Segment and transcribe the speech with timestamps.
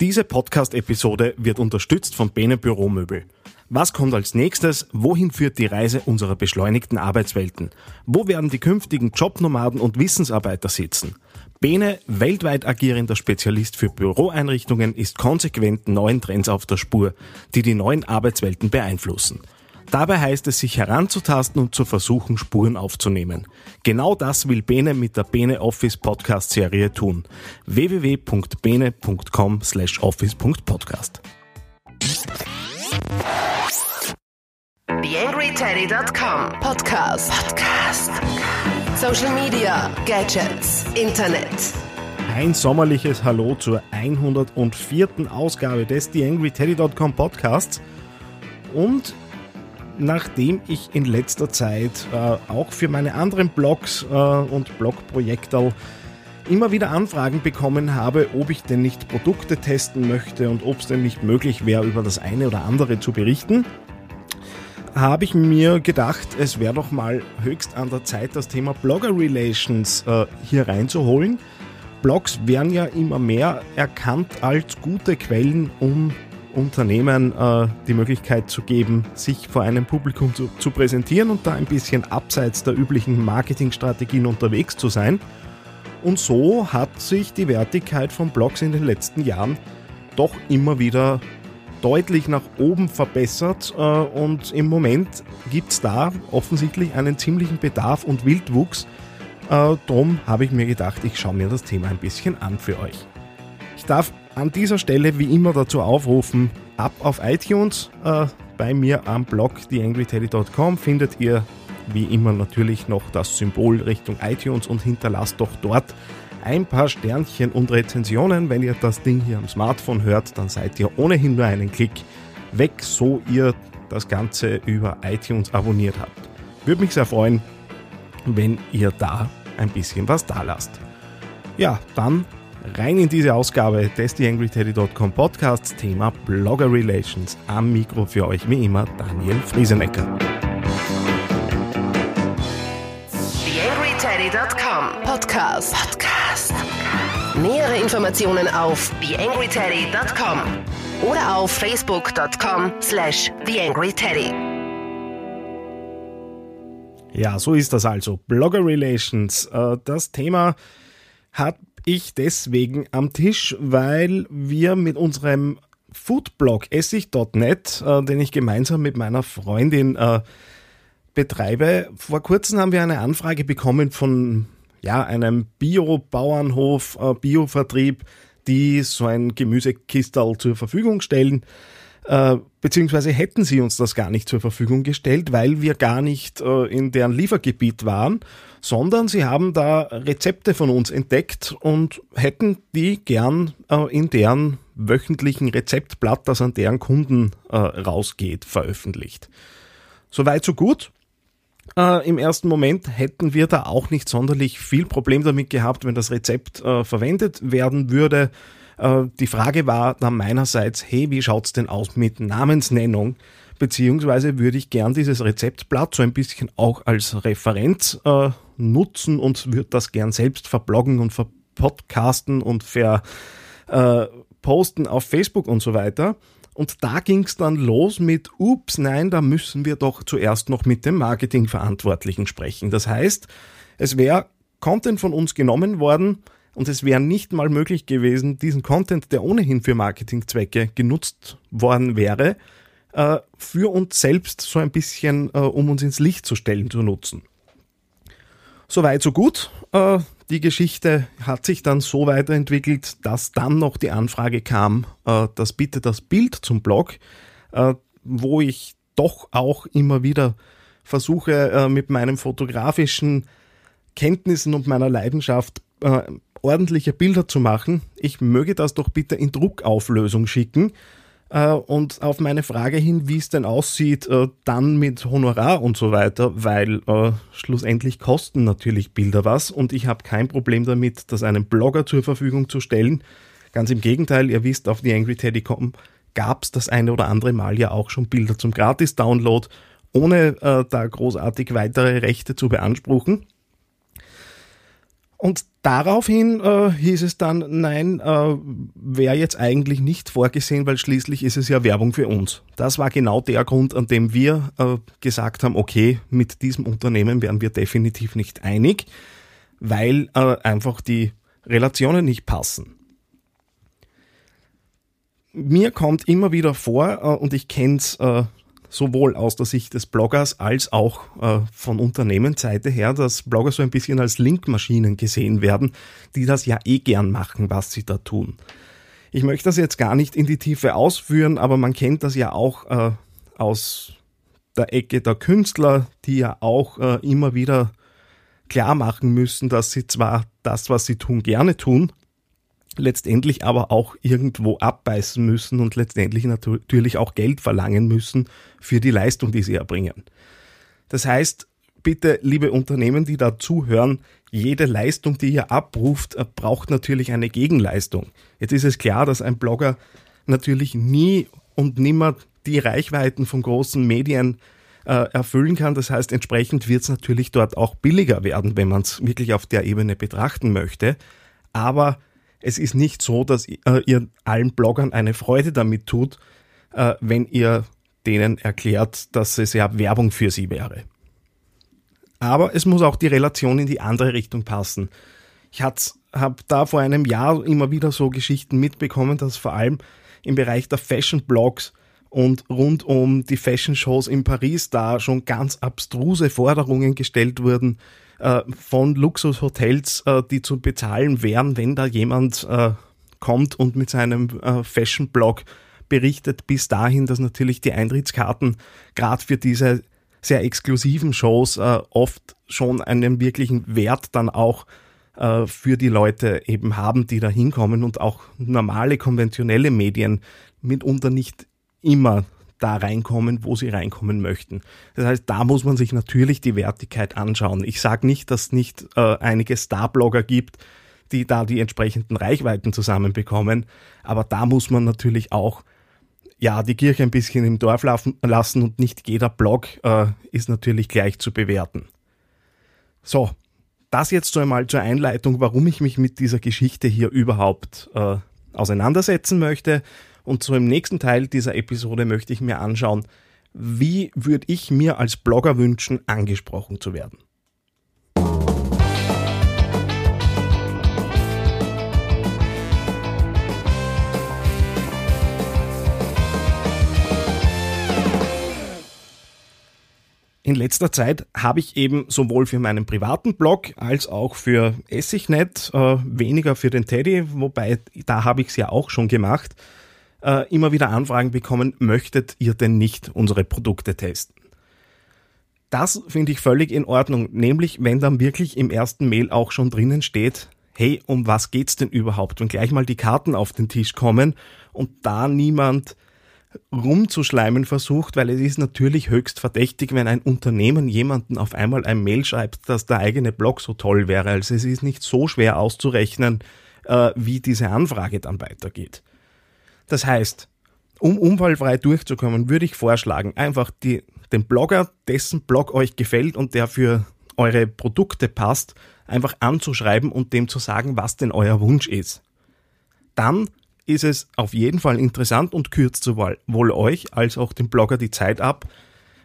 [0.00, 3.26] Diese Podcast-Episode wird unterstützt von Bene Büromöbel.
[3.68, 4.88] Was kommt als nächstes?
[4.92, 7.70] Wohin führt die Reise unserer beschleunigten Arbeitswelten?
[8.04, 11.14] Wo werden die künftigen Jobnomaden und Wissensarbeiter sitzen?
[11.60, 17.14] Bene, weltweit agierender Spezialist für Büroeinrichtungen, ist konsequent neuen Trends auf der Spur,
[17.54, 19.42] die die neuen Arbeitswelten beeinflussen.
[19.90, 23.46] Dabei heißt es, sich heranzutasten und zu versuchen, Spuren aufzunehmen.
[23.82, 27.24] Genau das will Bene mit der Bene Office Podcast Serie tun.
[27.66, 31.20] www.bene.com slash office.podcast.
[34.88, 37.30] TheAngryTeddy.com Podcast.
[37.30, 38.10] Podcast.
[38.96, 41.74] Social Media, Gadgets, Internet.
[42.34, 45.30] Ein sommerliches Hallo zur 104.
[45.30, 47.80] Ausgabe des TheAngryTeddy.com Podcasts.
[48.72, 49.14] Und
[49.98, 52.16] nachdem ich in letzter Zeit äh,
[52.50, 55.72] auch für meine anderen Blogs äh, und Blogprojekte
[56.48, 60.86] immer wieder Anfragen bekommen habe, ob ich denn nicht Produkte testen möchte und ob es
[60.86, 63.64] denn nicht möglich wäre, über das eine oder andere zu berichten,
[64.94, 69.16] habe ich mir gedacht, es wäre doch mal höchst an der Zeit, das Thema Blogger
[69.16, 71.38] Relations äh, hier reinzuholen.
[72.02, 76.12] Blogs werden ja immer mehr erkannt als gute Quellen, um
[76.54, 81.52] Unternehmen äh, die Möglichkeit zu geben, sich vor einem Publikum zu, zu präsentieren und da
[81.52, 85.20] ein bisschen abseits der üblichen Marketingstrategien unterwegs zu sein.
[86.02, 89.56] Und so hat sich die Wertigkeit von Blogs in den letzten Jahren
[90.16, 91.20] doch immer wieder
[91.82, 98.04] deutlich nach oben verbessert äh, und im Moment gibt es da offensichtlich einen ziemlichen Bedarf
[98.04, 98.86] und Wildwuchs.
[99.50, 102.78] Äh, drum habe ich mir gedacht, ich schaue mir das Thema ein bisschen an für
[102.78, 103.06] euch.
[103.76, 107.90] Ich darf an dieser Stelle wie immer dazu aufrufen, ab auf iTunes.
[108.04, 111.44] Äh, bei mir am Blog theangryteddy.com findet ihr
[111.92, 115.94] wie immer natürlich noch das Symbol Richtung iTunes und hinterlasst doch dort
[116.42, 118.48] ein paar Sternchen und Rezensionen.
[118.48, 121.92] Wenn ihr das Ding hier am Smartphone hört, dann seid ihr ohnehin nur einen Klick
[122.52, 123.54] weg, so ihr
[123.88, 126.28] das Ganze über iTunes abonniert habt.
[126.64, 127.42] Würde mich sehr freuen,
[128.24, 129.28] wenn ihr da
[129.58, 130.80] ein bisschen was da lasst.
[131.56, 132.24] Ja, dann
[132.72, 137.36] rein in diese Ausgabe des TheAngryTeddy.com Podcasts, Thema Blogger Relations.
[137.46, 140.06] Am Mikro für euch wie immer Daniel Friesenecker.
[143.44, 145.74] TheAngryTeddy.com Podcast.
[145.74, 146.54] Podcast.
[147.40, 150.40] Nähere Informationen auf TheAngryTeddy.com
[151.08, 154.32] oder auf Facebook.com slash TheAngryTeddy.
[157.12, 158.18] Ja, so ist das also.
[158.26, 159.46] Blogger Relations.
[159.46, 160.56] Äh, das Thema
[161.32, 165.58] hat ich deswegen am Tisch, weil wir mit unserem
[165.92, 170.20] Foodblog essig.net, äh, den ich gemeinsam mit meiner Freundin äh,
[171.14, 174.46] betreibe, vor kurzem haben wir eine Anfrage bekommen von
[174.82, 178.04] ja, einem Bio-Bauernhof, äh, Biovertrieb,
[178.46, 181.44] die so ein Gemüsekistal zur Verfügung stellen.
[182.04, 186.42] Äh, beziehungsweise hätten sie uns das gar nicht zur Verfügung gestellt, weil wir gar nicht
[186.42, 188.20] äh, in deren Liefergebiet waren,
[188.64, 194.56] sondern sie haben da Rezepte von uns entdeckt und hätten die gern äh, in deren
[194.74, 199.28] wöchentlichen Rezeptblatt, das an deren Kunden äh, rausgeht, veröffentlicht.
[200.10, 200.92] Soweit so gut.
[201.76, 205.94] Äh, Im ersten Moment hätten wir da auch nicht sonderlich viel Problem damit gehabt, wenn
[205.94, 208.30] das Rezept äh, verwendet werden würde.
[208.78, 213.16] Äh, die Frage war dann meinerseits, hey, wie schaut's denn aus mit Namensnennung?
[213.58, 218.00] Beziehungsweise würde ich gern dieses Rezeptblatt so ein bisschen auch als Referenz
[218.56, 225.60] nutzen und würde das gern selbst verbloggen und verpodcasten und verposten äh, auf Facebook und
[225.60, 226.16] so weiter.
[226.54, 230.86] Und da ging's dann los mit, ups, nein, da müssen wir doch zuerst noch mit
[230.86, 232.70] dem Marketingverantwortlichen sprechen.
[232.70, 233.26] Das heißt,
[233.76, 234.26] es wäre
[234.60, 236.22] Content von uns genommen worden,
[236.54, 241.96] und es wäre nicht mal möglich gewesen, diesen Content, der ohnehin für Marketingzwecke genutzt worden
[241.96, 242.36] wäre,
[242.92, 246.82] äh, für uns selbst so ein bisschen, äh, um uns ins Licht zu stellen, zu
[246.82, 247.22] nutzen.
[248.68, 249.50] Soweit, so gut.
[249.72, 249.98] Äh,
[250.30, 255.82] die Geschichte hat sich dann so weiterentwickelt, dass dann noch die Anfrage kam, dass bitte
[255.82, 256.94] das Bild zum Blog,
[258.04, 260.34] wo ich doch auch immer wieder
[260.82, 263.26] versuche, mit meinen fotografischen
[263.94, 265.60] Kenntnissen und meiner Leidenschaft
[266.44, 270.72] ordentliche Bilder zu machen, ich möge das doch bitte in Druckauflösung schicken.
[271.34, 275.76] Äh, und auf meine Frage hin, wie es denn aussieht, äh, dann mit Honorar und
[275.76, 281.10] so weiter, weil äh, schlussendlich kosten natürlich Bilder was und ich habe kein Problem damit,
[281.10, 283.02] das einem Blogger zur Verfügung zu stellen.
[283.50, 285.72] Ganz im Gegenteil, ihr wisst, auf TheAngryTeddy.com
[286.14, 289.48] gab es das eine oder andere Mal ja auch schon Bilder zum Gratis-Download,
[289.92, 293.26] ohne da großartig weitere Rechte zu beanspruchen.
[295.16, 298.36] Und daraufhin äh, hieß es dann, nein, äh,
[298.74, 302.42] wäre jetzt eigentlich nicht vorgesehen, weil schließlich ist es ja Werbung für uns.
[302.56, 307.22] Das war genau der Grund, an dem wir äh, gesagt haben, okay, mit diesem Unternehmen
[307.22, 308.86] wären wir definitiv nicht einig,
[309.60, 311.12] weil äh, einfach die
[311.46, 312.76] Relationen nicht passen.
[315.32, 318.24] Mir kommt immer wieder vor, äh, und ich kenne es äh,
[318.74, 323.62] sowohl aus der Sicht des Bloggers als auch äh, von Unternehmensseite her, dass Blogger so
[323.62, 325.72] ein bisschen als Linkmaschinen gesehen werden,
[326.16, 328.36] die das ja eh gern machen, was sie da tun.
[329.12, 332.32] Ich möchte das jetzt gar nicht in die Tiefe ausführen, aber man kennt das ja
[332.32, 332.90] auch äh,
[333.38, 333.92] aus
[334.56, 337.72] der Ecke der Künstler, die ja auch äh, immer wieder
[338.48, 341.92] klar machen müssen, dass sie zwar das, was sie tun, gerne tun,
[342.78, 348.28] letztendlich aber auch irgendwo abbeißen müssen und letztendlich natürlich auch Geld verlangen müssen
[348.60, 350.04] für die Leistung, die sie erbringen.
[350.88, 351.48] Das heißt,
[351.82, 354.00] bitte, liebe Unternehmen, die da zuhören,
[354.30, 358.08] jede Leistung, die ihr abruft, braucht natürlich eine Gegenleistung.
[358.40, 359.76] Jetzt ist es klar, dass ein Blogger
[360.26, 362.16] natürlich nie und nimmer
[362.46, 364.38] die Reichweiten von großen Medien
[364.86, 365.74] äh, erfüllen kann.
[365.74, 369.46] Das heißt, entsprechend wird es natürlich dort auch billiger werden, wenn man es wirklich auf
[369.46, 370.96] der Ebene betrachten möchte.
[371.52, 371.98] Aber
[372.44, 376.18] es ist nicht so, dass äh, ihr allen Bloggern eine Freude damit tut,
[376.72, 377.64] äh, wenn ihr
[378.06, 380.84] denen erklärt, dass es ja Werbung für sie wäre.
[382.18, 384.90] Aber es muss auch die Relation in die andere Richtung passen.
[385.50, 389.78] Ich habe da vor einem Jahr immer wieder so Geschichten mitbekommen, dass vor allem
[390.22, 391.72] im Bereich der Fashion-Blogs
[392.14, 397.78] und rund um die Fashion-Shows in Paris da schon ganz abstruse Forderungen gestellt wurden,
[398.20, 402.70] äh, von Luxushotels, äh, die zu bezahlen wären, wenn da jemand äh,
[403.18, 405.42] kommt und mit seinem äh, Fashion-Blog
[405.88, 408.58] berichtet, bis dahin, dass natürlich die Eintrittskarten
[408.94, 409.82] gerade für diese
[410.22, 414.66] sehr exklusiven Shows äh, oft schon einen wirklichen Wert dann auch
[415.16, 420.20] äh, für die Leute eben haben, die da hinkommen und auch normale konventionelle Medien
[420.62, 421.48] mitunter nicht
[421.84, 422.24] immer
[422.58, 424.62] da reinkommen, wo sie reinkommen möchten.
[424.94, 427.62] Das heißt, da muss man sich natürlich die Wertigkeit anschauen.
[427.64, 430.58] Ich sage nicht, dass es nicht äh, einige Starblogger gibt,
[431.12, 433.66] die da die entsprechenden Reichweiten zusammenbekommen,
[434.02, 435.62] aber da muss man natürlich auch
[436.38, 440.88] ja, die Kirche ein bisschen im Dorf lassen und nicht jeder Blog äh, ist natürlich
[440.88, 441.86] gleich zu bewerten.
[443.02, 443.30] So,
[443.90, 448.16] das jetzt so einmal zur Einleitung, warum ich mich mit dieser Geschichte hier überhaupt äh,
[448.52, 449.82] auseinandersetzen möchte.
[450.24, 453.06] Und so im nächsten Teil dieser Episode möchte ich mir anschauen,
[453.52, 457.18] wie würde ich mir als Blogger wünschen, angesprochen zu werden.
[470.46, 475.70] In letzter Zeit habe ich eben sowohl für meinen privaten Blog als auch für Essignet,
[475.72, 479.54] äh, weniger für den Teddy, wobei da habe ich es ja auch schon gemacht,
[480.24, 484.34] äh, immer wieder Anfragen bekommen, möchtet ihr denn nicht unsere Produkte testen?
[485.70, 489.70] Das finde ich völlig in Ordnung, nämlich wenn dann wirklich im ersten Mail auch schon
[489.70, 492.40] drinnen steht, hey, um was geht's denn überhaupt?
[492.40, 494.34] Wenn gleich mal die Karten auf den Tisch kommen
[494.72, 495.96] und da niemand
[496.72, 502.02] rumzuschleimen versucht, weil es ist natürlich höchst verdächtig, wenn ein Unternehmen jemanden auf einmal ein
[502.02, 504.30] Mail schreibt, dass der eigene Blog so toll wäre.
[504.30, 506.40] Also es ist nicht so schwer auszurechnen,
[506.84, 509.02] äh, wie diese Anfrage dann weitergeht.
[509.86, 510.48] Das heißt,
[511.00, 516.54] um unfallfrei durchzukommen, würde ich vorschlagen, einfach die, den Blogger, dessen Blog euch gefällt und
[516.54, 517.04] der für
[517.36, 518.74] eure Produkte passt,
[519.06, 522.22] einfach anzuschreiben und dem zu sagen, was denn euer Wunsch ist.
[523.14, 523.50] Dann
[523.86, 528.10] ist es auf jeden Fall interessant und kürzt sowohl euch als auch dem Blogger die
[528.10, 528.66] Zeit ab,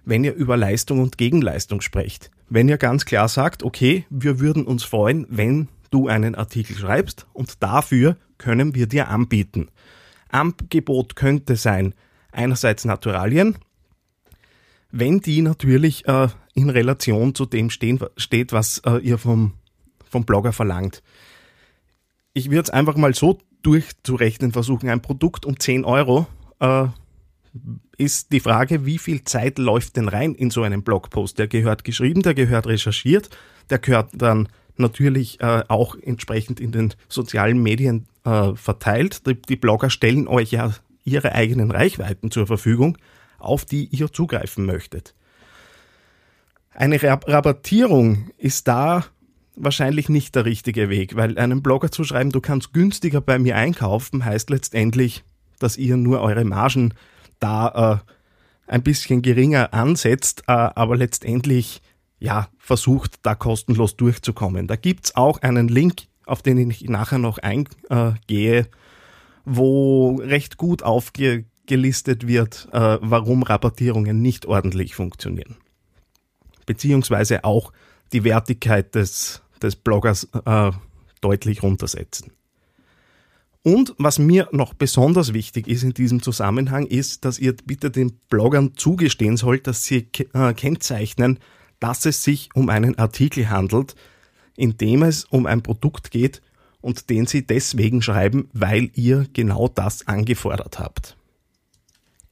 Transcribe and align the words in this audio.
wenn 0.06 0.24
ihr 0.24 0.34
über 0.34 0.58
Leistung 0.58 1.00
und 1.00 1.18
Gegenleistung 1.18 1.82
sprecht. 1.82 2.30
Wenn 2.50 2.68
ihr 2.68 2.78
ganz 2.78 3.06
klar 3.06 3.30
sagt, 3.30 3.64
okay, 3.64 4.06
wir 4.10 4.40
würden 4.40 4.66
uns 4.66 4.84
freuen, 4.84 5.26
wenn 5.30 5.70
du 5.92 6.08
einen 6.08 6.36
Artikel 6.36 6.76
schreibst 6.76 7.28
und 7.34 7.64
dafür 7.64 8.18
können 8.38 8.76
wir 8.76 8.88
dir 8.88 9.08
anbieten. 9.08 9.70
Angebot 10.30 11.16
könnte 11.16 11.56
sein, 11.56 11.94
einerseits 12.32 12.86
Naturalien, 12.86 13.58
wenn 14.92 15.20
die 15.20 15.42
natürlich 15.42 16.08
äh, 16.08 16.28
in 16.54 16.70
Relation 16.70 17.36
zu 17.36 17.46
dem 17.46 17.70
stehen, 17.70 18.00
steht, 18.18 18.52
was 18.52 18.80
äh, 18.80 18.98
ihr 18.98 19.18
vom, 19.18 19.54
vom 20.10 20.26
Blogger 20.26 20.54
verlangt. 20.54 21.04
Ich 22.34 22.50
würde 22.50 22.64
es 22.64 22.70
einfach 22.70 22.96
mal 22.96 23.14
so 23.14 23.40
durchzurechnen 23.62 24.52
versuchen. 24.52 24.90
Ein 24.90 25.02
Produkt 25.02 25.46
um 25.46 25.60
10 25.60 25.86
Euro 25.86 26.28
äh, 26.60 26.88
ist 27.98 28.32
die 28.32 28.40
Frage, 28.40 28.86
wie 28.86 28.98
viel 28.98 29.24
Zeit 29.24 29.58
läuft 29.58 29.98
denn 29.98 30.08
rein 30.08 30.34
in 30.34 30.52
so 30.52 30.64
einen 30.64 30.84
Blogpost? 30.84 31.38
Der 31.38 31.48
gehört 31.48 31.84
geschrieben, 31.84 32.22
der 32.22 32.34
gehört 32.34 32.68
recherchiert, 32.68 33.30
der 33.70 33.80
gehört 33.80 34.12
dann 34.14 34.48
natürlich 34.80 35.40
äh, 35.42 35.64
auch 35.68 35.96
entsprechend 35.96 36.60
in 36.60 36.72
den 36.72 36.94
sozialen 37.08 37.62
Medien 37.62 38.08
äh, 38.24 38.54
verteilt. 38.56 39.26
Die, 39.28 39.36
die, 39.36 39.56
Blogger 39.56 39.90
stellen 39.90 40.28
euch 40.28 40.52
ja 40.52 40.74
ihre 41.04 41.34
eigenen 41.34 41.72
Reichweiten 41.72 42.32
zur 42.32 42.48
Verfügung, 42.48 42.98
auf 43.38 43.66
die 43.66 43.86
ihr 43.86 44.12
zugreifen 44.12 44.66
möchtet. 44.66 45.16
Eine 46.74 47.02
Rabattierung 47.02 48.30
ist 48.38 48.68
da 48.68 49.06
wahrscheinlich 49.56 50.08
nicht 50.08 50.36
der 50.36 50.46
richtige 50.46 50.90
Weg, 50.90 51.16
weil 51.16 51.38
einem 51.38 51.62
Blogger 51.62 51.92
zu 51.92 52.04
schreiben, 52.04 52.32
du 52.32 52.40
kannst 52.40 52.74
günstiger 52.74 53.22
bei 53.22 53.38
mir 53.38 53.58
einkaufen, 53.58 54.24
heißt 54.24 54.50
letztendlich, 54.50 55.24
dass 55.60 55.78
ihr 55.78 55.98
nur 55.98 56.22
eure 56.22 56.46
Margen 56.46 56.94
da 57.40 58.02
äh, 58.06 58.72
ein 58.72 58.84
bisschen 58.84 59.22
geringer 59.22 59.74
ansetzt, 59.74 60.44
äh, 60.48 60.52
aber 60.52 60.96
letztendlich 60.96 61.82
ja, 62.20 62.50
versucht, 62.58 63.20
da 63.24 63.36
kostenlos 63.36 63.96
durchzukommen. 63.96 64.68
Da 64.68 64.76
gibt's 64.76 65.16
auch 65.16 65.42
einen 65.42 65.68
Link, 65.68 66.04
auf 66.26 66.42
den 66.42 66.70
ich 66.70 66.84
nachher 66.84 67.18
noch 67.18 67.38
eingehe, 67.40 68.68
wo 69.46 70.16
recht 70.18 70.58
gut 70.58 70.84
aufgelistet 70.84 72.28
wird, 72.28 72.68
äh, 72.72 72.98
warum 73.02 73.44
Rabattierungen 73.44 74.22
nicht 74.22 74.46
ordentlich 74.46 74.96
funktionieren. 74.96 75.56
Beziehungsweise 76.66 77.44
auch 77.44 77.72
die 78.14 78.24
Wertigkeit 78.24 78.94
des, 78.96 79.42
des 79.62 79.76
Bloggers 79.76 80.28
äh, 80.46 80.72
deutlich 81.22 81.64
runtersetzen. 81.64 82.32
Und 83.62 83.94
was 83.98 84.20
mir 84.20 84.48
noch 84.52 84.74
besonders 84.74 85.34
wichtig 85.34 85.68
ist 85.68 85.84
in 85.84 85.94
diesem 85.94 86.22
Zusammenhang, 86.22 86.86
ist, 86.86 87.26
dass 87.26 87.40
ihr 87.40 87.56
bitte 87.56 87.92
den 87.92 88.14
Bloggern 88.30 88.76
zugestehen 88.76 89.36
sollt, 89.36 89.68
dass 89.68 89.84
sie 89.84 90.08
äh, 90.34 90.54
kennzeichnen, 90.54 91.40
dass 91.80 92.06
es 92.06 92.24
sich 92.24 92.50
um 92.54 92.70
einen 92.70 92.98
Artikel 92.98 93.50
handelt, 93.50 93.96
in 94.56 94.78
dem 94.78 95.04
es 95.04 95.26
um 95.26 95.46
ein 95.46 95.64
Produkt 95.64 96.12
geht 96.12 96.42
und 96.82 97.10
den 97.10 97.26
sie 97.26 97.46
deswegen 97.46 98.02
schreiben, 98.02 98.50
weil 98.54 98.90
ihr 98.96 99.26
genau 99.34 99.68
das 99.68 100.08
angefordert 100.08 100.80
habt. 100.80 101.18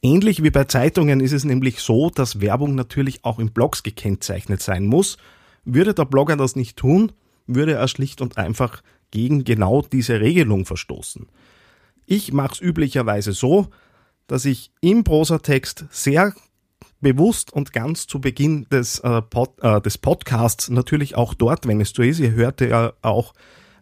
Ähnlich 0.02 0.44
wie 0.44 0.52
bei 0.52 0.66
Zeitungen 0.66 1.20
ist 1.20 1.32
es 1.32 1.44
nämlich 1.44 1.80
so, 1.80 2.10
dass 2.10 2.40
Werbung 2.40 2.76
natürlich 2.76 3.26
auch 3.26 3.40
in 3.40 3.52
Blogs 3.52 3.84
gekennzeichnet 3.84 4.62
sein 4.62 4.86
muss. 4.86 5.18
Würde 5.66 5.94
der 5.94 6.06
Blogger 6.06 6.38
das 6.38 6.56
nicht 6.56 6.78
tun, 6.78 7.12
würde 7.48 7.74
er 7.74 7.88
schlicht 7.88 8.22
und 8.22 8.38
einfach 8.38 8.84
gegen 9.12 9.44
genau 9.44 9.82
diese 9.82 10.20
Regelung 10.20 10.66
verstoßen. 10.66 11.28
Ich 12.06 12.32
mache 12.32 12.54
es 12.54 12.62
üblicherweise 12.62 13.34
so, 13.34 13.68
dass 14.28 14.46
ich 14.46 14.72
im 14.82 15.04
Prosatext 15.04 15.86
sehr 15.90 16.34
bewusst 17.02 17.52
und 17.54 17.74
ganz 17.74 18.08
zu 18.08 18.20
Beginn 18.20 18.66
des, 18.72 19.00
äh, 19.00 19.22
Pod, 19.22 19.52
äh, 19.62 19.80
des 19.82 19.98
Podcasts, 19.98 20.70
natürlich 20.70 21.16
auch 21.16 21.34
dort, 21.34 21.68
wenn 21.68 21.82
es 21.82 21.92
so 21.92 22.02
ist, 22.02 22.20
ihr 22.20 22.32
hörte 22.32 22.68
ja 22.68 22.94
auch 23.02 23.34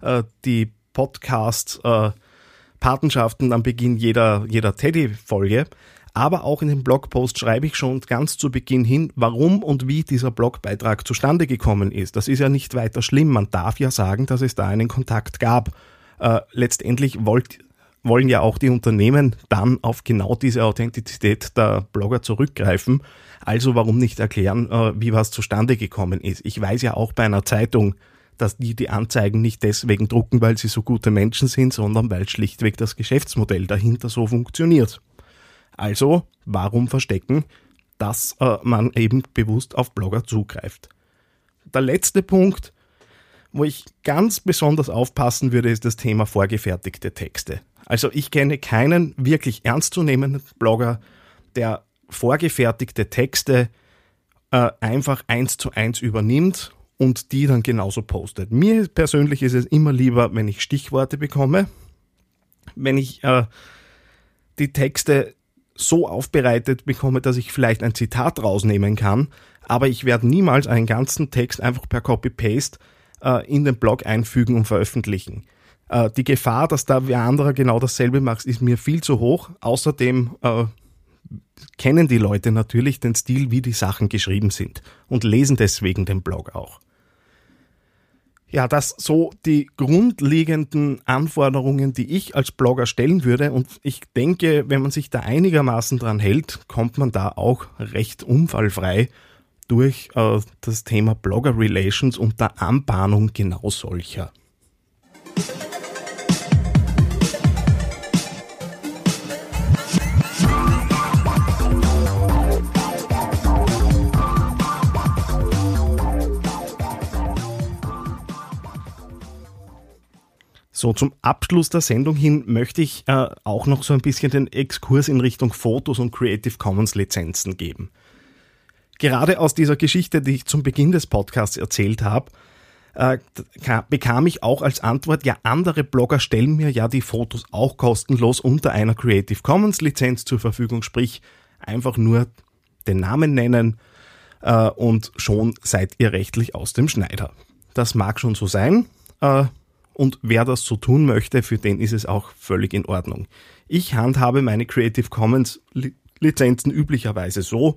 äh, 0.01 0.23
die 0.43 0.71
Podcast-Patenschaften 0.93 3.51
äh, 3.51 3.53
am 3.53 3.61
Beginn 3.63 3.97
jeder, 3.97 4.45
jeder 4.49 4.75
Teddy-Folge, 4.75 5.67
aber 6.13 6.43
auch 6.45 6.61
in 6.61 6.69
dem 6.69 6.83
Blogpost 6.83 7.37
schreibe 7.37 7.67
ich 7.67 7.75
schon 7.75 7.99
ganz 7.99 8.37
zu 8.37 8.49
Beginn 8.49 8.85
hin, 8.85 9.11
warum 9.15 9.63
und 9.63 9.85
wie 9.87 10.03
dieser 10.03 10.31
Blogbeitrag 10.31 11.05
zustande 11.05 11.45
gekommen 11.45 11.91
ist. 11.91 12.15
Das 12.15 12.29
ist 12.29 12.39
ja 12.39 12.47
nicht 12.47 12.73
weiter 12.73 13.01
schlimm. 13.01 13.27
Man 13.27 13.49
darf 13.51 13.81
ja 13.81 13.91
sagen, 13.91 14.25
dass 14.25 14.39
es 14.41 14.55
da 14.55 14.67
einen 14.67 14.87
Kontakt 14.87 15.41
gab. 15.41 15.71
Äh, 16.19 16.39
letztendlich 16.53 17.25
wollt, 17.25 17.59
wollen 18.05 18.29
ja 18.29 18.39
auch 18.39 18.57
die 18.57 18.69
Unternehmen 18.69 19.35
dann 19.49 19.79
auf 19.81 20.03
genau 20.03 20.35
diese 20.35 20.63
Authentizität 20.63 21.57
der 21.57 21.87
Blogger 21.91 22.21
zurückgreifen. 22.21 23.01
Also 23.41 23.75
warum 23.75 23.97
nicht 23.97 24.19
erklären, 24.19 24.71
äh, 24.71 24.93
wie 24.95 25.11
was 25.11 25.31
zustande 25.31 25.75
gekommen 25.75 26.21
ist? 26.21 26.41
Ich 26.45 26.59
weiß 26.61 26.83
ja 26.83 26.93
auch 26.93 27.13
bei 27.13 27.25
einer 27.25 27.43
Zeitung, 27.43 27.95
dass 28.37 28.57
die 28.57 28.75
die 28.75 28.89
Anzeigen 28.89 29.41
nicht 29.41 29.63
deswegen 29.63 30.07
drucken, 30.07 30.41
weil 30.41 30.57
sie 30.57 30.67
so 30.67 30.83
gute 30.83 31.09
Menschen 31.09 31.47
sind, 31.47 31.73
sondern 31.73 32.09
weil 32.09 32.29
schlichtweg 32.29 32.77
das 32.77 32.95
Geschäftsmodell 32.95 33.65
dahinter 33.65 34.09
so 34.09 34.27
funktioniert. 34.27 35.01
Also, 35.77 36.27
warum 36.45 36.87
verstecken, 36.87 37.45
dass 37.97 38.35
äh, 38.39 38.57
man 38.63 38.91
eben 38.93 39.23
bewusst 39.33 39.75
auf 39.75 39.93
Blogger 39.93 40.23
zugreift? 40.23 40.89
Der 41.73 41.81
letzte 41.81 42.21
Punkt, 42.23 42.73
wo 43.51 43.63
ich 43.63 43.85
ganz 44.03 44.39
besonders 44.41 44.89
aufpassen 44.89 45.51
würde, 45.51 45.69
ist 45.69 45.85
das 45.85 45.95
Thema 45.95 46.25
vorgefertigte 46.25 47.13
Texte. 47.13 47.61
Also 47.85 48.09
ich 48.11 48.31
kenne 48.31 48.57
keinen 48.57 49.13
wirklich 49.17 49.65
ernstzunehmenden 49.65 50.41
Blogger, 50.57 50.99
der 51.55 51.85
vorgefertigte 52.09 53.09
Texte 53.09 53.69
äh, 54.51 54.71
einfach 54.79 55.23
eins 55.27 55.57
zu 55.57 55.71
eins 55.71 55.99
übernimmt 56.01 56.71
und 56.97 57.31
die 57.31 57.47
dann 57.47 57.63
genauso 57.63 58.01
postet. 58.01 58.51
Mir 58.51 58.87
persönlich 58.87 59.43
ist 59.43 59.53
es 59.53 59.65
immer 59.65 59.91
lieber, 59.91 60.33
wenn 60.33 60.47
ich 60.47 60.61
Stichworte 60.61 61.17
bekomme, 61.17 61.67
wenn 62.75 62.97
ich 62.97 63.23
äh, 63.23 63.45
die 64.59 64.71
Texte 64.71 65.35
so 65.75 66.07
aufbereitet 66.07 66.85
bekomme, 66.85 67.21
dass 67.21 67.37
ich 67.37 67.51
vielleicht 67.51 67.83
ein 67.83 67.93
Zitat 67.93 68.41
rausnehmen 68.41 68.95
kann, 68.95 69.27
aber 69.67 69.87
ich 69.87 70.05
werde 70.05 70.27
niemals 70.27 70.67
einen 70.67 70.85
ganzen 70.85 71.31
Text 71.31 71.61
einfach 71.61 71.89
per 71.89 72.01
Copy-Paste 72.01 72.79
äh, 73.21 73.45
in 73.47 73.65
den 73.65 73.75
Blog 73.75 74.05
einfügen 74.05 74.55
und 74.55 74.65
veröffentlichen. 74.65 75.43
Äh, 75.89 76.09
die 76.11 76.23
Gefahr, 76.23 76.67
dass 76.67 76.85
da 76.85 77.07
wer 77.07 77.21
anderer 77.21 77.53
genau 77.53 77.79
dasselbe 77.79 78.21
macht, 78.21 78.45
ist 78.45 78.61
mir 78.61 78.77
viel 78.77 79.01
zu 79.01 79.19
hoch. 79.19 79.49
Außerdem 79.61 80.35
äh, 80.41 80.65
kennen 81.77 82.07
die 82.07 82.17
Leute 82.17 82.51
natürlich 82.51 82.99
den 82.99 83.15
Stil, 83.15 83.51
wie 83.51 83.61
die 83.61 83.73
Sachen 83.73 84.09
geschrieben 84.09 84.49
sind 84.49 84.81
und 85.07 85.23
lesen 85.23 85.55
deswegen 85.55 86.05
den 86.05 86.21
Blog 86.21 86.55
auch. 86.55 86.79
Ja, 88.47 88.67
das 88.67 88.95
so 88.97 89.31
die 89.45 89.69
grundlegenden 89.75 91.01
Anforderungen, 91.05 91.93
die 91.93 92.15
ich 92.15 92.35
als 92.35 92.51
Blogger 92.51 92.85
stellen 92.85 93.23
würde. 93.25 93.51
Und 93.51 93.67
ich 93.81 94.01
denke, 94.15 94.65
wenn 94.67 94.81
man 94.81 94.91
sich 94.91 95.09
da 95.09 95.19
einigermaßen 95.21 95.97
dran 95.97 96.19
hält, 96.19 96.67
kommt 96.67 96.97
man 96.97 97.11
da 97.11 97.29
auch 97.29 97.65
recht 97.79 98.23
unfallfrei 98.23 99.09
durch 99.67 100.09
äh, 100.15 100.39
das 100.61 100.83
Thema 100.83 101.15
Blogger 101.15 101.57
Relations 101.57 102.17
und 102.17 102.39
der 102.39 102.61
Anbahnung 102.61 103.31
genau 103.33 103.69
solcher. 103.69 104.31
So, 120.77 120.91
zum 120.91 121.13
Abschluss 121.21 121.69
der 121.69 121.79
Sendung 121.79 122.17
hin 122.17 122.43
möchte 122.47 122.81
ich 122.81 123.05
äh, 123.07 123.29
auch 123.45 123.65
noch 123.65 123.81
so 123.81 123.93
ein 123.93 124.01
bisschen 124.01 124.29
den 124.29 124.47
Exkurs 124.47 125.07
in 125.07 125.21
Richtung 125.21 125.53
Fotos 125.53 125.99
und 125.99 126.11
Creative 126.11 126.57
Commons 126.57 126.95
Lizenzen 126.95 127.55
geben. 127.55 127.91
Gerade 128.99 129.39
aus 129.39 129.55
dieser 129.55 129.77
Geschichte, 129.77 130.21
die 130.21 130.35
ich 130.35 130.45
zum 130.47 130.63
Beginn 130.63 130.91
des 130.91 131.07
Podcasts 131.07 131.55
erzählt 131.55 132.01
habe, 132.01 132.29
äh, 132.93 133.19
bekam 133.89 134.27
ich 134.27 134.43
auch 134.43 134.61
als 134.61 134.81
Antwort, 134.81 135.25
ja, 135.25 135.37
andere 135.43 135.85
Blogger 135.85 136.19
stellen 136.19 136.57
mir 136.57 136.71
ja 136.71 136.89
die 136.89 136.99
Fotos 136.99 137.45
auch 137.51 137.77
kostenlos 137.77 138.41
unter 138.41 138.73
einer 138.73 138.95
Creative 138.95 139.39
Commons 139.43 139.79
Lizenz 139.79 140.25
zur 140.25 140.41
Verfügung, 140.41 140.83
sprich 140.83 141.21
einfach 141.57 141.95
nur 141.95 142.27
den 142.85 142.97
Namen 142.97 143.33
nennen 143.33 143.79
äh, 144.41 144.67
und 144.71 145.13
schon 145.15 145.53
seid 145.63 145.93
ihr 145.99 146.11
rechtlich 146.11 146.53
aus 146.53 146.73
dem 146.73 146.89
Schneider. 146.89 147.31
Das 147.73 147.95
mag 147.95 148.19
schon 148.19 148.35
so 148.35 148.45
sein. 148.45 148.87
Äh, 149.21 149.45
und 149.95 150.19
wer 150.21 150.45
das 150.45 150.63
so 150.63 150.75
tun 150.75 151.05
möchte, 151.05 151.41
für 151.41 151.57
den 151.57 151.79
ist 151.79 151.93
es 151.93 152.05
auch 152.05 152.31
völlig 152.37 152.73
in 152.73 152.85
Ordnung. 152.85 153.27
Ich 153.67 153.93
handhabe 153.95 154.41
meine 154.41 154.65
Creative 154.65 155.09
Commons 155.09 155.61
Lizenzen 156.19 156.71
üblicherweise 156.71 157.41
so, 157.41 157.75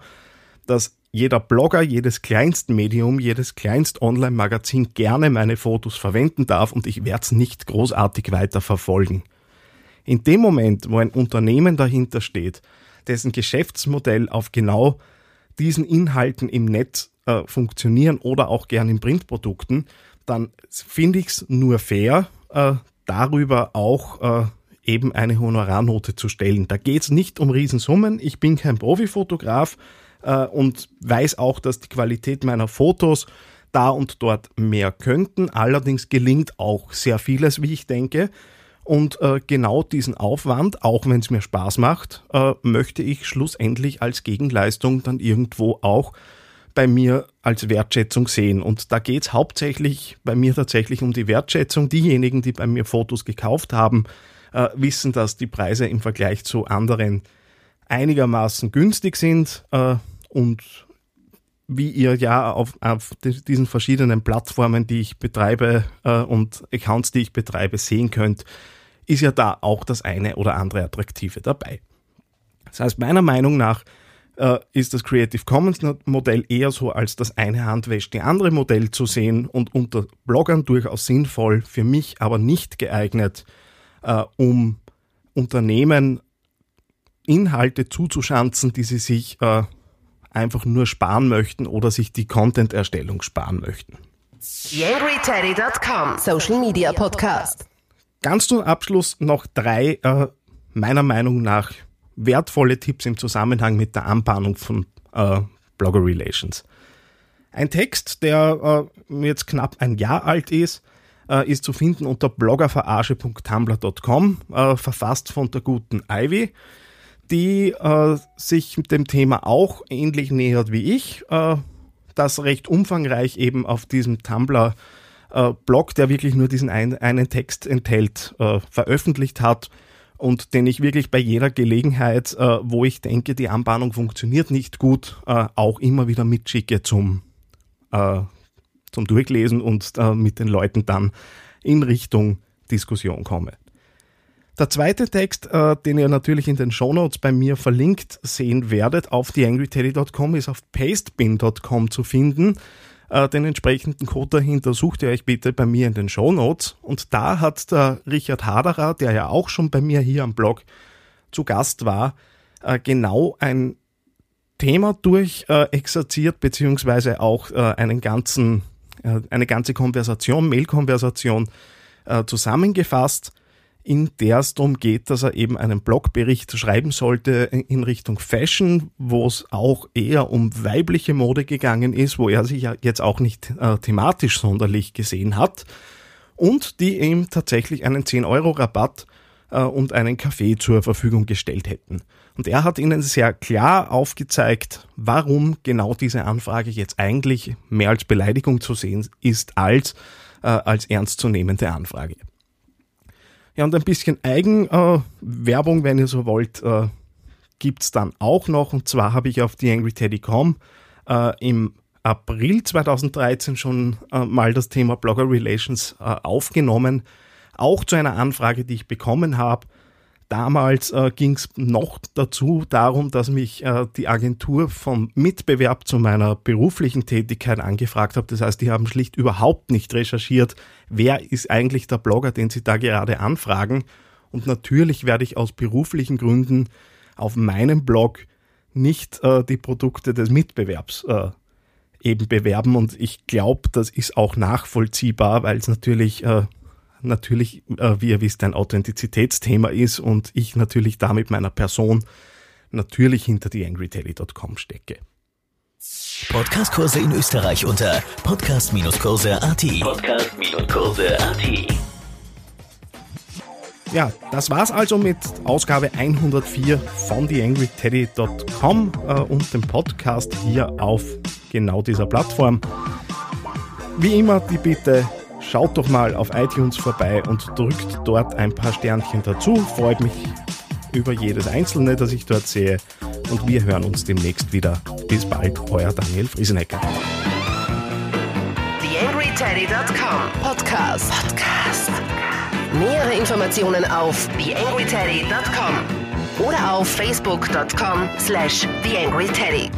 dass 0.67 0.97
jeder 1.11 1.41
Blogger, 1.41 1.81
jedes 1.81 2.21
Kleinstmedium, 2.23 3.19
jedes 3.19 3.55
Kleinst-Online-Magazin 3.55 4.95
gerne 4.95 5.31
meine 5.31 5.57
Fotos 5.57 5.97
verwenden 5.97 6.47
darf 6.47 6.73
und 6.73 6.87
ich 6.87 7.05
werde 7.05 7.23
es 7.23 7.33
nicht 7.33 7.67
großartig 7.67 8.31
weiter 8.31 8.61
verfolgen. 8.61 9.23
In 10.05 10.25
dem 10.25 10.41
Moment, 10.41 10.91
wo 10.91 10.99
ein 10.99 11.11
Unternehmen 11.11 11.77
dahinter 11.77 12.21
steht, 12.21 12.63
dessen 13.07 13.33
Geschäftsmodell 13.33 14.29
auf 14.29 14.53
genau 14.53 14.99
diesen 15.59 15.85
Inhalten 15.85 16.49
im 16.49 16.67
Netz 16.67 17.11
äh, 17.27 17.43
funktionieren 17.47 18.19
oder 18.19 18.49
auch 18.49 18.69
gern 18.69 18.89
in 18.89 19.01
Printprodukten, 19.01 19.87
dann 20.29 20.51
finde 20.71 21.19
ich 21.19 21.27
es 21.29 21.47
nur 21.49 21.79
fair, 21.79 22.29
äh, 22.51 22.75
darüber 23.07 23.71
auch 23.75 24.21
äh, 24.43 24.47
eben 24.85 25.15
eine 25.15 25.39
Honorarnote 25.39 26.17
zu 26.17 26.29
stellen. 26.29 26.69
Da 26.69 26.77
geht 26.77 27.03
es 27.03 27.11
nicht 27.11 27.41
um 27.41 27.51
Riesensummen. 27.51 28.19
Ich 28.21 28.41
bin 28.41 28.57
kein 28.57 28.79
Profifotograf 28.79 29.77
äh, 30.23 30.47
und 30.47 30.89
weiß 31.01 31.39
auch, 31.39 31.61
dass 31.61 31.81
die 31.81 31.89
Qualität 31.89 32.45
meiner 32.45 32.69
Fotos 32.69 33.27
da 33.73 33.91
und 33.91 34.23
dort 34.23 34.49
mehr 34.57 34.93
könnten. 34.93 35.51
Allerdings 35.51 36.09
gelingt 36.09 36.59
auch 36.59 36.93
sehr 36.93 37.19
vieles, 37.19 37.61
wie 37.63 37.73
ich 37.73 37.87
denke. 37.87 38.31
Und 38.85 39.21
äh, 39.21 39.41
genau 39.47 39.83
diesen 39.83 40.17
Aufwand, 40.17 40.83
auch 40.83 41.05
wenn 41.05 41.21
es 41.21 41.29
mir 41.29 41.43
Spaß 41.43 41.77
macht, 41.77 42.25
äh, 42.33 42.55
möchte 42.63 43.03
ich 43.03 43.27
schlussendlich 43.27 44.01
als 44.01 44.25
Gegenleistung 44.25 45.03
dann 45.03 45.21
irgendwo 45.21 45.79
auch 45.83 46.15
bei 46.75 46.87
mir 46.87 47.27
als 47.43 47.69
Wertschätzung 47.69 48.29
sehen. 48.29 48.63
Und 48.63 48.93
da 48.93 48.99
geht 48.99 49.23
es 49.23 49.33
hauptsächlich 49.33 50.17
bei 50.25 50.35
mir 50.35 50.55
tatsächlich 50.55 51.03
um 51.03 51.13
die 51.13 51.27
Wertschätzung. 51.27 51.89
Diejenigen, 51.89 52.43
die 52.43 52.53
bei 52.53 52.67
mir 52.67 52.85
Fotos 52.85 53.25
gekauft 53.25 53.73
haben, 53.73 54.05
äh, 54.53 54.69
wissen, 54.75 55.13
dass 55.13 55.37
die 55.37 55.47
Preise 55.47 55.87
im 55.87 56.01
Vergleich 56.01 56.45
zu 56.45 56.67
anderen 56.67 57.23
einigermaßen 57.87 58.71
günstig 58.71 59.17
sind 59.17 59.65
äh, 59.71 59.97
und 60.29 60.87
wie 61.69 61.91
ihr 61.91 62.15
ja 62.15 62.51
auf, 62.51 62.79
auf, 62.81 63.13
diesen 63.23 63.67
verschiedenen 63.67 64.23
Plattformen, 64.23 64.87
die 64.87 65.01
ich 65.01 65.19
betreibe 65.19 65.85
äh, 66.03 66.21
und 66.21 66.65
Accounts, 66.73 67.11
die 67.11 67.21
ich 67.21 67.33
betreibe, 67.33 67.77
sehen 67.77 68.11
könnt, 68.11 68.45
ist 69.07 69.21
ja 69.21 69.33
da 69.33 69.59
auch 69.61 69.85
das 69.85 70.03
eine 70.03 70.37
oder 70.37 70.57
andere 70.57 70.83
Attraktive 70.85 71.41
dabei. 71.41 71.81
Das 72.65 72.81
heißt, 72.81 72.99
meiner 72.99 73.23
Meinung 73.23 73.57
nach 73.57 73.85
äh, 74.39 74.59
ist 74.73 74.95
das 74.95 75.05
Creative 75.05 75.45
Commons 75.45 75.81
Modell 76.05 76.45
eher 76.49 76.71
so 76.71 76.91
als 76.93 77.17
das 77.17 77.37
eine 77.37 77.65
Hand 77.65 77.89
wäscht 77.89 78.15
die 78.15 78.21
andere 78.21 78.51
Modell 78.51 78.91
zu 78.91 79.07
sehen 79.07 79.47
und 79.47 79.75
unter 79.75 80.07
Bloggern 80.25 80.65
durchaus 80.65 81.07
sinnvoll, 81.07 81.63
für 81.63 81.85
mich 81.85 82.21
aber 82.21 82.39
nicht 82.39 82.79
geeignet, 82.79 83.45
äh, 84.03 84.23
um 84.37 84.79
Unternehmen 85.35 86.21
Inhalte 87.27 87.89
zuzuschanzen, 87.89 88.73
die 88.73 88.85
sie 88.85 88.99
sich 88.99 89.41
äh, 89.43 89.65
einfach 90.31 90.65
nur 90.65 90.87
sparen 90.87 91.29
möchten 91.29 91.67
oder 91.67 91.91
sich 91.91 92.13
die 92.13 92.27
Content-Erstellung 92.27 93.23
sparen 93.23 93.61
möchten. 93.61 93.99
YangryTeddy.com 94.41 96.19
Social 96.19 96.61
Media 96.61 96.93
Podcast. 96.93 97.67
Ganz 98.23 98.47
zum 98.47 98.61
Abschluss 98.61 99.17
noch 99.21 99.47
drei 99.47 99.99
äh, 100.03 100.29
meiner 100.73 101.03
Meinung 101.03 101.43
nach 101.43 101.73
wertvolle 102.19 102.81
Tipps 102.81 103.07
im 103.07 103.17
Zusammenhang 103.17 103.77
mit 103.77 103.95
der 103.95 104.07
Anbahnung 104.07 104.57
von 104.57 104.87
äh, 105.13 105.41
Blogger 105.79 106.05
Relations. 106.05 106.65
Ein 107.53 107.71
Text, 107.71 108.23
der 108.23 108.89
äh, 109.11 109.27
jetzt 109.27 109.47
knapp 109.47 109.77
ein 109.79 109.97
Jahr 109.97 110.25
alt 110.25 110.51
ist, 110.51 110.83
äh, 111.31 111.49
ist 111.49 111.65
zu 111.65 111.73
finden 111.73 112.07
unter 112.07 112.29
bloggerverarsche.tumblr.com, 112.29 114.39
äh, 114.53 114.77
verfasst 114.77 115.33
von 115.33 115.51
der 115.51 115.61
guten 115.61 116.03
Ivy, 116.11 116.53
die 117.31 117.71
äh, 117.71 118.19
sich 118.37 118.77
dem 118.91 119.07
Thema 119.07 119.47
auch 119.47 119.83
ähnlich 119.89 120.31
nähert 120.31 120.73
wie 120.73 120.95
ich, 120.95 121.23
äh, 121.31 121.57
das 122.15 122.43
recht 122.43 122.69
umfangreich 122.69 123.37
eben 123.37 123.65
auf 123.65 123.87
diesem 123.87 124.23
Tumblr 124.23 124.75
Blog, 125.67 125.95
der 125.95 126.09
wirklich 126.09 126.35
nur 126.35 126.49
diesen 126.49 126.71
ein, 126.71 126.97
einen 126.97 127.29
Text 127.29 127.67
enthält, 127.67 128.35
veröffentlicht 128.71 129.43
hat 129.43 129.69
und 130.19 130.53
den 130.53 130.67
ich 130.67 130.83
wirklich 130.83 131.11
bei 131.11 131.19
jeder 131.19 131.49
Gelegenheit, 131.49 132.35
äh, 132.35 132.59
wo 132.63 132.85
ich 132.85 133.01
denke, 133.01 133.35
die 133.35 133.49
Anbahnung 133.49 133.93
funktioniert 133.93 134.51
nicht 134.51 134.79
gut, 134.79 135.23
äh, 135.27 135.47
auch 135.55 135.79
immer 135.79 136.09
wieder 136.09 136.25
mitschicke 136.25 136.83
zum, 136.83 137.23
äh, 137.93 138.21
zum 138.91 139.07
Durchlesen 139.07 139.61
und 139.61 139.93
äh, 139.97 140.15
mit 140.15 140.39
den 140.41 140.49
Leuten 140.49 140.85
dann 140.85 141.13
in 141.63 141.83
Richtung 141.83 142.39
Diskussion 142.71 143.25
komme. 143.25 143.53
Der 144.59 144.69
zweite 144.69 145.09
Text, 145.09 145.47
äh, 145.47 145.77
den 145.87 145.99
ihr 145.99 146.09
natürlich 146.09 146.49
in 146.49 146.57
den 146.57 146.73
Shownotes 146.73 147.19
bei 147.19 147.31
mir 147.31 147.57
verlinkt 147.57 148.19
sehen 148.23 148.73
werdet 148.73 149.13
auf 149.13 149.31
theangryteddy.com, 149.31 150.35
ist 150.35 150.49
auf 150.49 150.61
pastebin.com 150.73 151.93
zu 151.93 152.03
finden. 152.03 152.57
Äh, 153.11 153.29
den 153.29 153.45
entsprechenden 153.45 154.07
Code 154.07 154.39
dahinter 154.39 154.75
sucht 154.75 155.03
ihr 155.03 155.09
euch 155.09 155.25
bitte 155.25 155.53
bei 155.53 155.67
mir 155.67 155.87
in 155.87 155.95
den 155.95 156.09
Show 156.09 156.33
Notes. 156.33 156.77
Und 156.83 157.15
da 157.15 157.41
hat 157.41 157.71
der 157.73 158.01
Richard 158.07 158.45
Haderer, 158.45 158.95
der 158.95 159.13
ja 159.13 159.29
auch 159.29 159.49
schon 159.49 159.71
bei 159.71 159.81
mir 159.81 160.01
hier 160.01 160.25
am 160.25 160.35
Blog 160.35 160.63
zu 161.33 161.45
Gast 161.45 161.85
war, 161.85 162.15
äh, 162.63 162.79
genau 162.79 163.37
ein 163.39 163.77
Thema 164.59 164.95
durchexerziert, 165.01 166.35
äh, 166.35 166.39
beziehungsweise 166.41 167.21
auch 167.21 167.51
äh, 167.51 167.75
einen 167.77 168.01
ganzen, 168.01 168.63
äh, 169.03 169.21
eine 169.31 169.47
ganze 169.47 169.73
Konversation, 169.73 170.49
Mail-Konversation 170.49 171.49
äh, 172.05 172.25
zusammengefasst 172.25 173.33
in 173.83 174.11
der 174.21 174.39
es 174.41 174.55
darum 174.55 174.79
geht, 174.79 175.09
dass 175.09 175.23
er 175.23 175.35
eben 175.35 175.57
einen 175.57 175.81
Blogbericht 175.81 176.57
schreiben 176.57 176.91
sollte 176.91 177.49
in 177.51 177.85
Richtung 177.85 178.19
Fashion, 178.19 178.91
wo 178.99 179.27
es 179.27 179.47
auch 179.51 179.89
eher 179.95 180.31
um 180.31 180.51
weibliche 180.63 181.15
Mode 181.15 181.45
gegangen 181.45 181.93
ist, 181.93 182.19
wo 182.19 182.29
er 182.29 182.45
sich 182.45 182.63
ja 182.63 182.75
jetzt 182.83 183.01
auch 183.01 183.21
nicht 183.21 183.53
äh, 183.59 183.79
thematisch 183.79 184.41
sonderlich 184.41 184.93
gesehen 184.93 185.37
hat 185.37 185.65
und 186.37 186.81
die 186.81 187.01
ihm 187.01 187.31
tatsächlich 187.31 187.85
einen 187.85 188.05
10-Euro-Rabatt 188.05 189.07
äh, 189.51 189.63
und 189.63 189.93
einen 189.93 190.17
Kaffee 190.17 190.57
zur 190.57 190.83
Verfügung 190.83 191.27
gestellt 191.27 191.69
hätten. 191.69 192.03
Und 192.37 192.47
er 192.47 192.65
hat 192.65 192.79
ihnen 192.79 193.03
sehr 193.03 193.33
klar 193.33 193.91
aufgezeigt, 193.91 194.87
warum 194.97 195.57
genau 195.65 195.95
diese 195.95 196.25
Anfrage 196.25 196.71
jetzt 196.71 196.99
eigentlich 196.99 197.57
mehr 197.69 197.89
als 197.91 198.05
Beleidigung 198.05 198.61
zu 198.61 198.75
sehen 198.75 199.09
ist 199.21 199.57
als 199.59 199.95
äh, 200.43 200.49
als 200.49 200.87
ernstzunehmende 200.87 201.73
Anfrage. 201.73 202.17
Ja, 203.59 203.65
und 203.65 203.75
ein 203.75 203.83
bisschen 203.83 204.19
Eigenwerbung, 204.23 205.81
äh, 205.81 205.83
wenn 205.83 205.99
ihr 205.99 206.07
so 206.07 206.27
wollt, 206.27 206.63
äh, 206.63 206.87
es 207.81 207.91
dann 207.91 208.13
auch 208.21 208.47
noch. 208.47 208.73
Und 208.73 208.87
zwar 208.87 209.13
habe 209.13 209.29
ich 209.29 209.43
auf 209.43 209.57
TheAngryTeddy.com 209.57 210.55
äh, 211.09 211.33
im 211.41 211.75
April 212.05 212.63
2013 212.63 213.57
schon 213.57 213.97
äh, 214.13 214.25
mal 214.25 214.55
das 214.55 214.69
Thema 214.69 214.95
Blogger 214.95 215.29
Relations 215.29 215.97
äh, 215.99 216.05
aufgenommen. 216.05 217.03
Auch 217.57 217.85
zu 217.85 217.97
einer 217.97 218.15
Anfrage, 218.15 218.65
die 218.65 218.75
ich 218.75 218.87
bekommen 218.87 219.39
habe 219.39 219.67
Damals 220.29 220.91
äh, 220.91 221.11
ging 221.15 221.37
es 221.37 221.49
noch 221.57 221.99
dazu 222.13 222.65
darum, 222.69 223.11
dass 223.11 223.31
mich 223.31 223.65
äh, 223.65 223.87
die 223.97 224.09
Agentur 224.09 224.69
vom 224.69 225.11
Mitbewerb 225.15 225.89
zu 225.89 225.99
meiner 225.99 226.37
beruflichen 226.37 227.07
Tätigkeit 227.07 227.61
angefragt 227.61 228.17
hat. 228.17 228.31
Das 228.31 228.43
heißt, 228.43 228.61
die 228.61 228.71
haben 228.71 228.87
schlicht 228.87 229.17
überhaupt 229.17 229.71
nicht 229.71 229.95
recherchiert, 229.95 230.55
wer 230.91 231.33
ist 231.33 231.51
eigentlich 231.51 231.87
der 231.87 231.97
Blogger, 231.97 232.31
den 232.31 232.51
sie 232.51 232.63
da 232.63 232.77
gerade 232.77 233.21
anfragen. 233.21 233.85
Und 234.31 234.47
natürlich 234.47 235.05
werde 235.05 235.25
ich 235.25 235.39
aus 235.39 235.53
beruflichen 235.53 236.19
Gründen 236.19 236.69
auf 237.17 237.35
meinem 237.35 237.87
Blog 237.87 238.27
nicht 238.75 239.25
äh, 239.25 239.43
die 239.45 239.57
Produkte 239.57 240.13
des 240.13 240.29
Mitbewerbs 240.29 241.05
äh, 241.05 241.31
eben 242.03 242.29
bewerben. 242.29 242.77
Und 242.77 243.01
ich 243.01 243.27
glaube, 243.27 243.71
das 243.73 243.89
ist 243.89 244.19
auch 244.19 244.37
nachvollziehbar, 244.37 245.43
weil 245.43 245.57
es 245.57 245.69
natürlich 245.69 246.23
äh, 246.23 246.43
natürlich, 247.03 247.63
äh, 247.79 248.01
wie 248.01 248.11
ihr 248.11 248.21
wisst, 248.21 248.43
ein 248.45 248.55
Authentizitätsthema 248.55 249.69
ist 249.69 250.01
und 250.01 250.31
ich 250.35 250.57
natürlich 250.57 250.99
da 250.99 251.13
mit 251.13 251.31
meiner 251.31 251.51
Person 251.51 252.05
natürlich 252.71 253.25
hinter 253.25 253.49
die 253.49 253.65
angryteddy.com 253.65 254.57
stecke. 254.57 254.99
Podcastkurse 256.29 256.99
in 256.99 257.13
Österreich 257.13 257.65
unter 257.65 258.03
podcast-kurse.at. 258.25 259.65
Podcast-kurse.at. 259.81 261.79
Ja, 263.93 264.13
das 264.33 264.51
war's 264.51 264.71
also 264.71 264.99
mit 264.99 265.17
Ausgabe 265.45 265.91
104 265.95 266.79
von 266.79 267.29
theangryteddy.com 267.29 268.93
äh, 269.07 269.21
und 269.21 269.55
dem 269.55 269.63
Podcast 269.63 270.35
hier 270.45 270.71
auf 270.79 271.03
genau 271.51 271.81
dieser 271.81 272.07
Plattform. 272.07 272.61
Wie 273.99 274.19
immer 274.19 274.41
die 274.41 274.59
Bitte 274.59 275.09
Schaut 275.51 275.79
doch 275.79 275.89
mal 275.89 276.15
auf 276.15 276.29
iTunes 276.35 276.77
vorbei 276.77 277.23
und 277.27 277.47
drückt 277.57 278.01
dort 278.05 278.35
ein 278.35 278.55
paar 278.55 278.73
Sternchen 278.73 279.23
dazu. 279.23 279.57
Freut 279.57 280.01
mich 280.01 280.13
über 280.93 281.13
jedes 281.13 281.49
einzelne, 281.49 281.97
das 281.97 282.13
ich 282.13 282.27
dort 282.27 282.47
sehe. 282.47 282.77
Und 283.31 283.49
wir 283.49 283.65
hören 283.65 283.85
uns 283.85 284.05
demnächst 284.05 284.53
wieder. 284.53 284.79
Bis 285.09 285.25
bald, 285.25 285.59
euer 285.71 285.93
Daniel 285.93 286.29
Friesenecker. 286.29 286.81
TheAngryTeddy.com 288.81 290.43
Podcast. 290.43 291.13
Podcast. 291.13 291.91
Nähere 292.79 293.15
Informationen 293.15 293.85
auf 293.87 294.29
TheAngryTeddy.com 294.37 296.47
oder 296.47 296.75
auf 296.75 296.89
Facebook.com 296.89 298.09
slash 298.19 298.67
TheAngryTeddy. 298.83 299.71